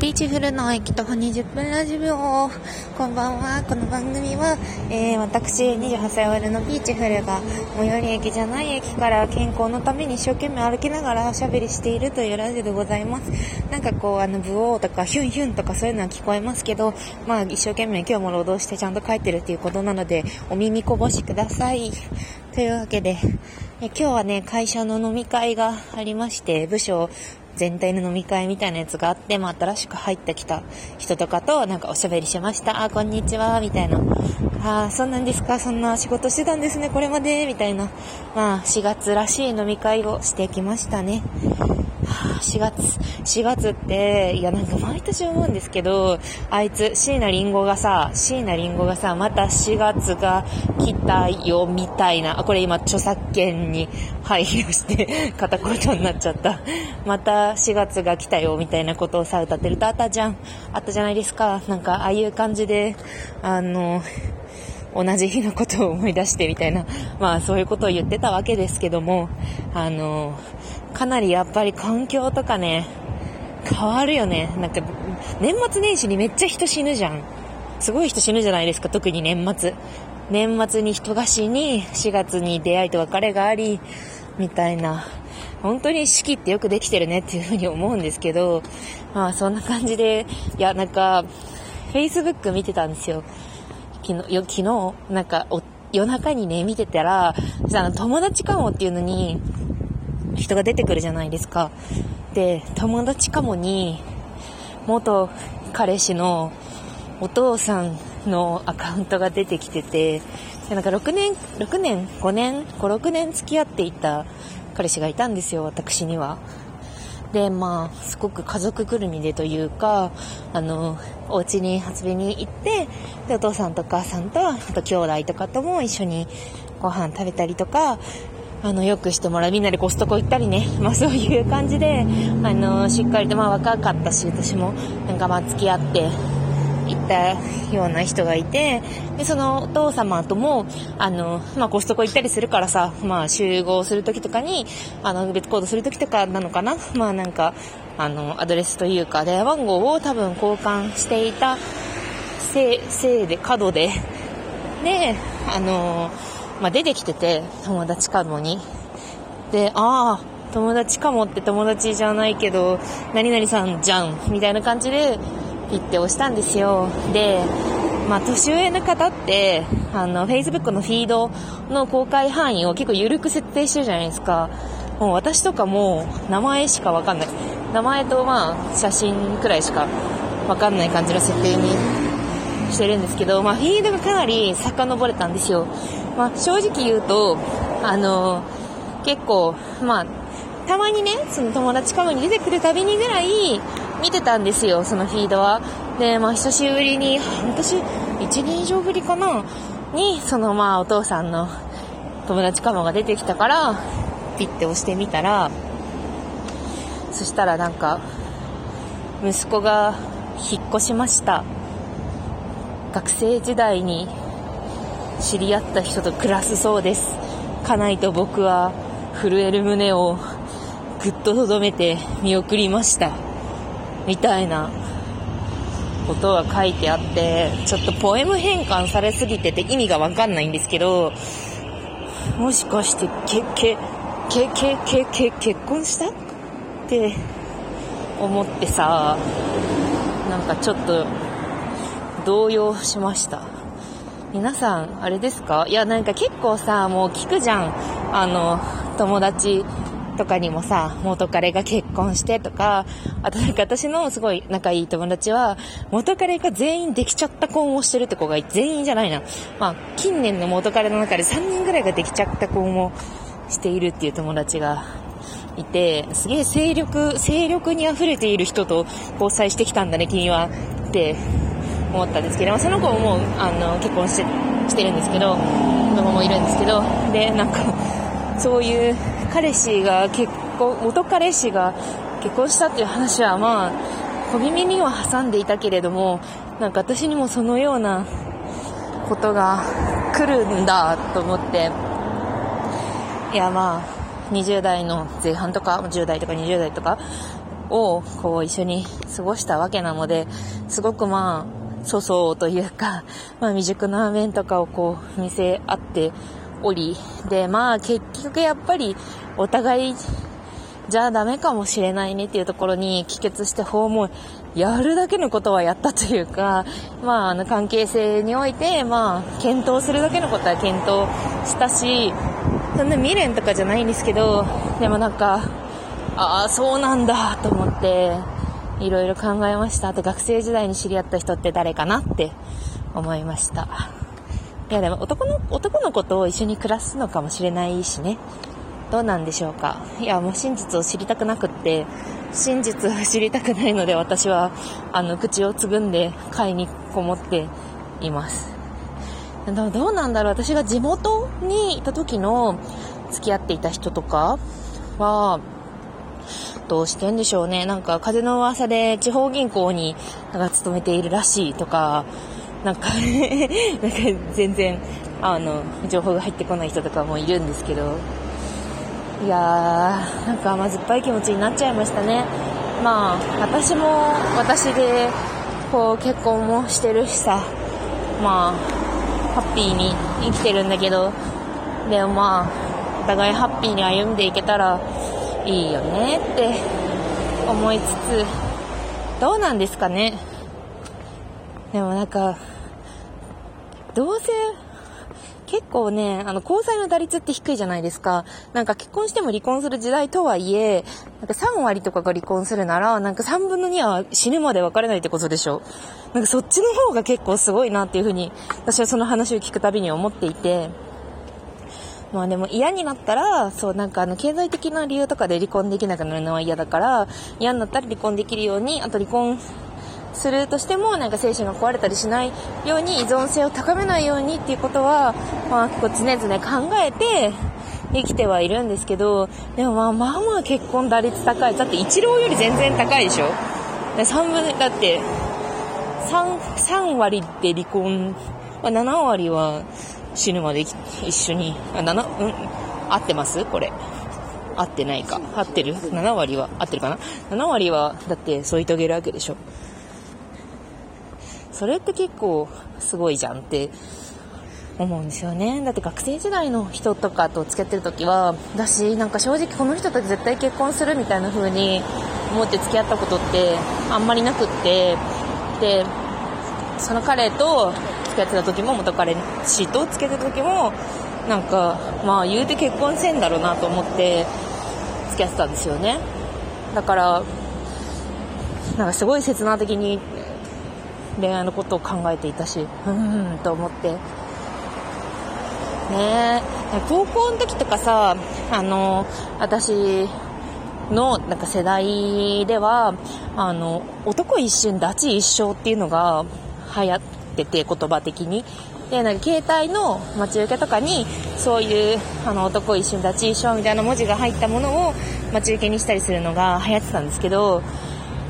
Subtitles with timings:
[0.00, 2.50] ピーチフルの駅徒歩20分ラジオ。
[2.96, 3.62] こんばんは。
[3.68, 4.56] この番組は、
[4.88, 7.42] えー、私、28歳 OL のピーチフルが、
[7.76, 13.30] 最寄り駅じゃない駅から健康のために一生懸命歩きながらおしゃべりしているというラジオでございます。
[13.70, 16.94] なんかこう、あの、ブオーとかヒュンヒュンとかそういうのは聞こえますけど、
[17.26, 21.92] まあ、一生懸命今日も労働してちゃんと帰ってるっていうことなので、お耳こぼしください。
[22.54, 23.18] というわけで、
[23.80, 27.10] 今日はね、会社の飲み会がありまして、部署
[27.60, 30.62] 全体の飲み会みたいなやつがあって、まあ、新しく入ってきた
[30.96, 32.82] 人とかとなんかおしゃべりしました。
[32.82, 34.00] あ、こんにちは、みたいな。
[34.64, 37.90] あ、そうなんですか、そんな仕事してたんですね、これまで、みたいな。
[38.34, 41.22] まあ、4月らしい飲み会をしてきましたね。
[42.40, 42.80] 4月、
[43.24, 46.18] 4月って、いやなんか毎年思うんですけど、
[46.50, 50.44] あいつ、椎名林檎がさ、椎名林檎がさ、また4月が
[50.78, 53.88] 来たよ、みたいな、あ、これ今著作権に
[54.22, 56.60] 配慮して片言になっちゃった。
[57.06, 60.36] また4月が来たよ、みたいなことをさ、歌ってるとあったじゃん。
[60.72, 61.60] あったじゃないですか。
[61.68, 62.96] なんか、ああいう感じで、
[63.42, 64.02] あの、
[64.94, 66.84] 同じ日のことを思い出してみたいな、
[67.20, 69.28] まあそういうことを言ってたわけですけども、
[69.74, 70.34] あの、
[70.94, 72.86] かなりやっぱり環境とかね、
[73.64, 74.50] 変わるよね。
[74.60, 74.80] なんか、
[75.40, 77.20] 年末年始にめっちゃ人死ぬじゃん。
[77.78, 79.74] すごい人死ぬじゃないですか、特に年末。
[80.30, 83.80] 年末に人が死に、4月に出会いと別れがあり、
[84.38, 85.04] みたいな。
[85.62, 88.62] 本当に四季ってよくできてるねっていうふうに思うんですけど、
[89.14, 90.26] まあそんな感じで、
[90.58, 91.24] いや、なんか、
[91.92, 93.22] Facebook 見てたんですよ。
[94.10, 95.46] 昨日、昨日、なんか
[95.92, 97.34] 夜中にね、見てたら、
[97.96, 99.40] 友達かもっていうのに、
[100.36, 101.70] 人が出てくるじゃないですか。
[102.34, 104.02] で、友達かもに、
[104.86, 105.28] 元
[105.72, 106.50] 彼氏の
[107.20, 110.22] お父さんのアカウントが出てきてて、
[110.70, 114.24] なんか6年、6年、5年、5、6年付き合っていた
[114.74, 116.38] 彼氏がいたんですよ、私には。
[117.32, 120.10] で、まあ、すごく家族ぐるみでというか、
[120.52, 122.88] あの、お家に遊びに行って、
[123.28, 126.26] で、お父さんとお母さんと、あと兄弟とかとも一緒に
[126.80, 127.98] ご飯食べたりとか、
[128.62, 132.04] あの、よくしてもらう、みんなでコストコ行ったりね、 まあそういう感じで、
[132.42, 134.72] あの、しっかりと、まあ若かったし、私も、
[135.06, 136.08] なんかまあ付き合って、
[136.94, 137.32] 行った
[137.74, 138.82] ような人がいて、
[139.16, 140.66] で、そのお父様とも、
[140.98, 144.66] あの、まあ、コストコ行ったりするからさ、まあ、集合するときとかに、
[145.02, 147.54] あの、別行動するときとかなのかなまあ、なんか、
[147.98, 151.56] あの、アドレスというか、電話番号を多分交換していた
[152.52, 153.90] せい、せいで、角で、
[154.82, 155.14] で、
[155.54, 156.10] あの、
[156.60, 158.58] まあ、出てきてて、友達かもに。
[159.52, 160.20] で、ああ、
[160.52, 162.78] 友達かもって友達じゃないけど、
[163.14, 165.18] 何々さんじゃん、みたいな感じで、
[165.70, 166.88] ピッて押したんですよ。
[167.12, 167.42] で、
[168.08, 169.64] まあ、年上の方って、
[169.94, 171.30] あの、Facebook のフィード
[171.70, 174.50] の公開範囲を結構緩く設定してるじゃないですか。
[174.98, 177.28] もう私とかも名前しかわかんない。
[177.72, 179.86] 名前とまあ、写真くらいしか
[180.48, 181.70] わかんない感じの設定に
[182.72, 185.66] してるんですけど、まあ、フィードがかなり遡れたんですよ。
[186.18, 187.38] まあ、正直言うと、
[187.82, 188.42] あの、
[189.04, 190.06] 結構、まあ、
[190.66, 193.60] たまにね、その友達カムに出てくるたびにぐらい
[194.00, 195.60] 見てたんですよ、そのフィードは。
[195.98, 199.44] で、まあ、久しぶりに、半年、1年以上ぶりかな、
[199.94, 201.48] に、そのまあ、お父さんの
[202.26, 203.74] 友達カムが出てきたから、
[204.38, 205.50] ピッて押してみたら、
[207.12, 208.00] そしたらなんか、
[209.22, 209.94] 息子が
[210.50, 211.44] 引っ越しました。
[212.94, 214.08] 学生時代に
[215.20, 217.14] 知り合った人と暮らすそうです。
[217.64, 218.72] 家内と僕は
[219.20, 220.16] 震える胸を
[221.02, 223.29] ぐっととどめて見送りました。
[224.06, 224.70] みたいな
[226.06, 231.12] ことが書いてあって、ちょっとポエム変換されすぎてて意味がわかんないんですけど、
[232.38, 233.76] もしかして、け、け、
[234.28, 236.08] け、け、け、け、結婚した？
[236.08, 236.12] っ
[236.88, 237.14] て
[238.18, 239.16] 思ってさ、
[240.28, 241.06] なんかちょっと
[242.24, 243.42] 動揺しました。
[244.32, 245.66] 皆さん、あれですか？
[245.68, 247.74] いや、なんか結構さ、もう聞くじゃん。
[248.12, 248.60] あの、
[248.98, 249.64] 友達
[250.20, 252.84] とかにもさ、元彼が結婚してとか、
[253.22, 255.56] あとなんか私のすごい仲いい友達は、
[255.90, 259.22] 元彼が全員できちゃった婚をしてるって子が全員じゃないな。
[259.58, 262.92] まあ、近年の元彼の中で3人ぐらいができちゃった婚を
[263.48, 264.84] しているっていう友達が
[265.56, 268.84] いて、すげえ精力、精力に溢れている人と
[269.14, 270.50] 交際してきたんだね、君は。
[270.88, 271.16] って
[271.94, 274.24] 思ったんですけど、その子ももう、あの、結婚して
[274.68, 277.60] してるんですけど、子供もいるんですけど、で、なんか、
[278.38, 278.96] そういう
[279.32, 281.74] 彼氏が結婚、元彼氏が
[282.22, 283.72] 結婚したっていう話はまあ、
[284.32, 286.20] 小耳には挟んでいたけれども、
[286.60, 288.04] なんか私にもそのような
[289.08, 289.62] ことが
[290.14, 291.70] 来るんだと思って、
[293.32, 296.98] いやまあ、20代の前半とか、10代とか20代とか
[297.70, 298.84] をこう一緒に
[299.16, 300.26] 過ごしたわけなので、
[300.68, 303.04] すごくまあ、粗相というか、
[303.40, 306.12] まあ未熟な面とかをこう見せ合って
[306.62, 306.96] おり、
[307.28, 308.96] で、まあ結局やっぱり
[309.36, 309.94] お互い
[310.90, 314.10] じゃあダメかもしれないねっていうところに帰結して訪問、
[314.56, 316.64] やるだけのことはやったというか、
[317.04, 321.08] まあ、あの関係性において、まあ、検討するだけのことは検討
[321.48, 322.12] したし、
[322.76, 324.44] そんな未練とかじゃないんですけど、
[324.80, 325.42] でもなんか、
[326.16, 328.16] ああ、そうなんだと思って、
[328.80, 329.88] いろいろ考えました。
[329.88, 332.32] あと学生時代に知り合った人って誰かなって
[332.94, 333.99] 思いました。
[334.70, 338.18] いやでも男の、男の子と一緒に暮らすのかもしれないしね。
[338.92, 339.84] どうなんでしょうか。
[340.00, 341.86] いや、もう真実を知りたくなくって、
[342.32, 344.52] 真実を知りたくないので私は、
[344.92, 347.48] あの、口をつぐんで買いにこもって
[348.00, 348.54] います。
[349.46, 352.56] どうなんだろう私が地元にいた時の
[353.10, 354.38] 付き合っていた人とか
[354.98, 355.40] は、
[356.68, 357.66] どうしてんでしょうね。
[357.66, 359.96] なんか風の噂で地方銀行に
[360.32, 362.04] なんか勤めているらしいとか、
[362.64, 363.96] なんかなんか
[364.34, 364.78] 全然、
[365.22, 367.96] あの、情報が入ってこない人とかもいるんですけど、
[369.24, 372.24] いやー、なんか甘酸っぱい気持ちになっちゃいましたね。
[372.82, 375.08] まあ、私も私で、
[375.72, 377.42] こう、結婚もしてるしさ、
[378.22, 378.52] まあ、
[379.34, 381.12] ハッピーに生きてるんだけど、
[381.88, 384.80] でもまあ、お互いハッピーに歩んでいけたら
[385.46, 386.54] いいよねって
[387.48, 388.24] 思いつつ、
[389.20, 390.14] どうなんですかね。
[391.72, 392.36] でもなんか、
[393.94, 394.26] どうせ
[395.46, 398.24] 結構ね、あの、交際の打率って低いじゃないですか。
[398.52, 400.84] なんか結婚しても離婚する時代とはいえ、
[401.20, 405.62] なんか3割とかが離婚するなら、なんか3分の2は死ぬまで別れないってことでしょ。
[406.14, 410.70] なんかそっちの方が結構すごいなっていうふうに、私はその話を聞くたびに思っていて、
[412.12, 417.08] まあでも嫌になったら、そうなんかあの経済的な理由とかで離婚できなくなるのは嫌だから、
[417.40, 419.38] 嫌になったら離婚できるように、あと離婚
[420.12, 422.32] するとしてもなんか精神が壊れたりしない
[422.66, 425.14] ように依存性を高めないようにっていうことは、
[425.50, 427.32] まあ、結構常々考えて
[427.92, 431.56] 生きてはいるんですけどでもまあまあまあ結婚打率高い。
[431.56, 433.26] だって一郎より全然高いでしょ
[433.96, 435.00] ？3分だって
[436.08, 438.14] 3, 3割で離婚、
[438.62, 439.62] まあ、7割は
[440.14, 440.74] 死ぬまで一
[441.12, 442.34] 緒にあ7うん
[442.92, 443.44] 合ってます？
[443.44, 443.72] これ。
[444.56, 445.20] 合ってないか。
[445.36, 446.98] 合ってる？7割は合ってるかな
[447.30, 449.36] ？7割はだって添い遂げるわけでしょ。
[451.60, 452.48] それって結構
[452.78, 453.68] すごいじゃんって
[454.78, 455.60] 思うんですよね。
[455.62, 461.82] だって学生時代の人とかと付き合ってる時は、私なんか正直この人と絶対結婚するみたいな風に
[462.32, 463.58] 思って付き合ったことって
[463.90, 464.96] あんまりなくって、
[465.60, 465.84] で、
[466.78, 467.74] その彼と
[468.04, 469.14] 付き合ってた時も元彼
[469.44, 470.72] 氏と付き合ってた時も、
[471.28, 471.76] なんか、
[472.06, 474.24] まあ言うて結婚せんだろうなと思って
[475.10, 475.98] 付き合ってたんですよね。
[476.74, 477.22] だから、
[478.78, 480.00] なんかすごい切な的に
[481.20, 483.92] 恋愛のことを考えていたし、うん、と思って。
[485.90, 486.42] ね
[486.88, 488.16] 高校の時とかさ、
[488.50, 489.06] あの、
[489.40, 490.08] 私
[490.90, 492.94] のなんか世代では、
[493.36, 496.24] あの、男一瞬、ダチ一生っていうのが
[496.76, 497.00] 流行っ
[497.36, 498.44] てて、言葉的に。
[498.90, 501.06] で、なんか携帯の待ち受けとかに、
[501.36, 504.94] そういう、あの、男一瞬、ダチ一生みたいな文字が入ったものを
[505.32, 507.62] 待ち受けにしたりするのが流行ってたんですけど、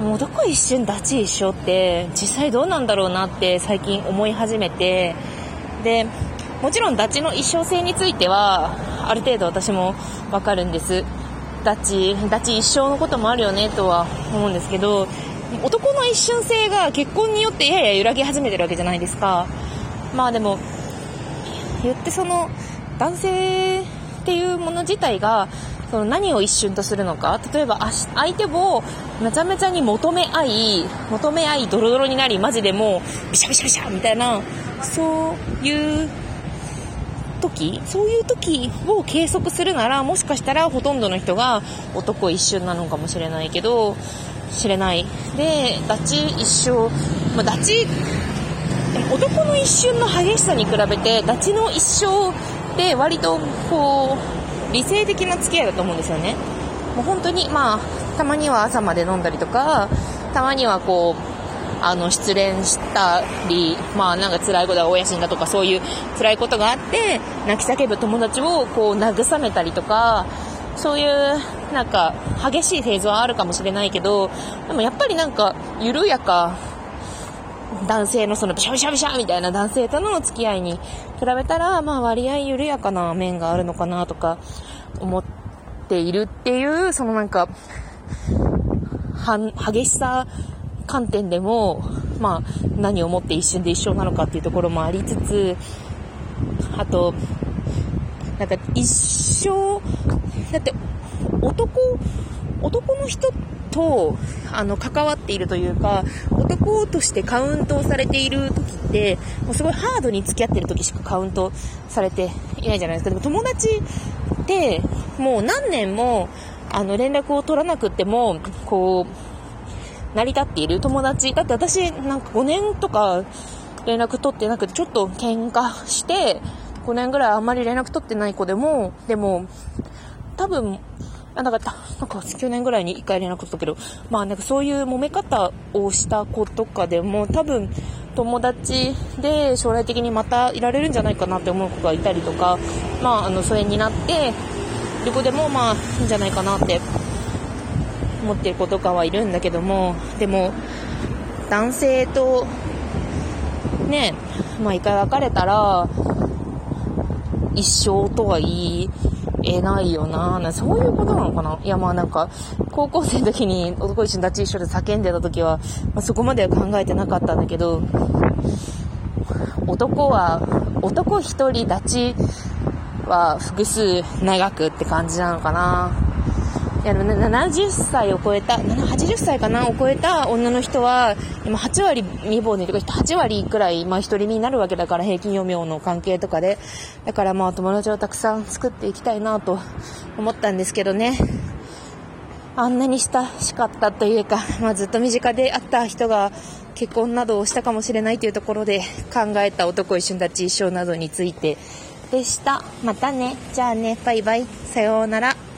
[0.00, 5.14] もうどこ一瞬立ち一緒って実際どうなんだろうなって最近思い始めて。
[5.84, 6.06] で
[6.62, 8.76] もちろんダチの一生性については
[9.08, 9.94] ある程度私も
[10.30, 11.04] わかるんです。
[11.64, 15.08] ダチダチ一生のこともあるよねとは思うんですけど
[15.62, 19.46] 男の一瞬性が結婚によってやや揺らぎ始めてるわけじゃないですか。
[20.14, 20.58] まあでも
[21.82, 22.50] 言ってその
[22.98, 23.84] 男性っ
[24.26, 25.48] ていうもの自体が
[25.90, 27.40] その何を一瞬とするのか。
[27.52, 27.78] 例えば
[28.14, 28.82] 相手を
[29.20, 34.40] めちゃめちゃに求め合い求め合いドロドロになりマジでもうビシャビシャビシャみたいな
[34.82, 36.08] そういう
[37.40, 41.62] 時そういう時を計測するならもしかしたらほとんどの人が
[41.94, 43.96] 男一瞬なのかもしれないけど
[44.50, 45.06] 知れない。
[45.36, 46.88] でダチ一生、
[47.36, 47.86] まあ、ダチ
[49.12, 52.32] 男の一瞬の激しさに比べてダチの一生
[52.76, 54.39] で割とこう
[54.72, 56.34] 理性的な付き合いだと思うんですよね。
[56.96, 57.78] もう本当に、まあ、
[58.16, 59.88] たまには朝まで飲んだりとか、
[60.34, 61.30] たまにはこう、
[61.82, 65.80] あの、失恋したり、まあなんか辛いことが親死んだとかそういう
[66.18, 70.26] 辛いことがあって、泣き叫ぶ友達をこう慰めたりとか、
[70.76, 71.38] そういう
[71.72, 72.14] なんか
[72.50, 74.30] 激しいフェーズはあるかもしれないけど、
[74.68, 76.54] でもやっぱりなんか緩やか、
[77.86, 80.80] 男性のそのビシャビシャビシャみたいな男性との付き合いに比
[81.36, 84.38] べたら、まあ割合緩やかな面があるのかなとか
[85.00, 85.24] 思っ
[85.88, 87.48] ているっていう、そのなんか、
[89.72, 90.26] 激しさ
[90.86, 91.82] 観点でも、
[92.18, 95.56] まあ、何をもって一瞬で一緒なのかっていうところもありつつ、
[96.76, 97.14] あと、
[98.38, 99.80] なんか一生、
[100.52, 100.72] だって
[101.40, 101.70] 男、
[102.62, 103.32] 男の人
[103.70, 104.16] と、
[104.52, 111.52] あの、関わっているというか、男としてカウントされている時って、もうすごいハードに付き合ってる時しかカウント
[111.88, 113.10] されていないじゃないですか。
[113.10, 113.68] でも友達
[114.42, 114.82] って、
[115.18, 116.28] もう何年も、
[116.72, 119.06] あの、連絡を取らなくても、こ
[120.14, 121.34] う、成り立っている友達。
[121.34, 123.24] だって私、なんか5年とか
[123.86, 126.40] 連絡取ってなくて、ちょっと喧嘩して、
[126.86, 129.46] 5年ぐらいあんまり連絡取ってない子でも、でも、
[130.36, 130.78] 多分、
[131.40, 133.76] あ、なんか、なんか去年ぐらいに1回連絡取ったけど、
[134.10, 137.70] まあなんかそういう揉め方をした子とかでも、多分、
[138.14, 142.58] 友達で将来的にまたいられるんじゃないかなって思う子がいたりとか、
[143.02, 144.32] まああの、疎遠になって、
[145.04, 146.80] どこでもまあいいんじゃないかなって
[148.22, 150.52] 思ってる子とかはいるんだけども、でも、
[151.48, 152.46] 男性と、
[153.88, 154.14] ね、
[154.62, 155.88] まあ一回別れたら、
[157.54, 158.90] 一生とは言い。
[159.44, 161.58] えないよなそういうことなのかな？
[161.62, 162.28] いやまあなんか、
[162.70, 165.58] 高校生の時に男一緒に立ち一緒で叫んでた時は、
[165.94, 167.82] まあ、そこまでは考えてなかったんだけど、
[169.66, 170.40] 男は、
[170.82, 172.14] 男一人立ち
[173.06, 176.09] は複数長くって感じなのかな。
[176.82, 186.56] いや、でも70歳を超えた、80歳かなを超えた女の人は、今8割未亡年とか8割くらい、まあ一人身になるわけだから、平均余命の関係とかで。
[187.04, 189.58] だからまあ友達をたくさん作っていきたいなと
[190.16, 191.18] 思ったんですけどね。
[192.56, 196.32] あんなに親しかったというか、まあずっと身近で会った人が
[196.74, 198.80] 結婚などをしたかもしれないというところで
[199.12, 201.58] 考えた男一瞬立ち一生などについて
[202.10, 202.62] でした。
[202.82, 203.36] またね。
[203.52, 204.46] じゃあね、バイバイ。
[204.72, 205.49] さようなら。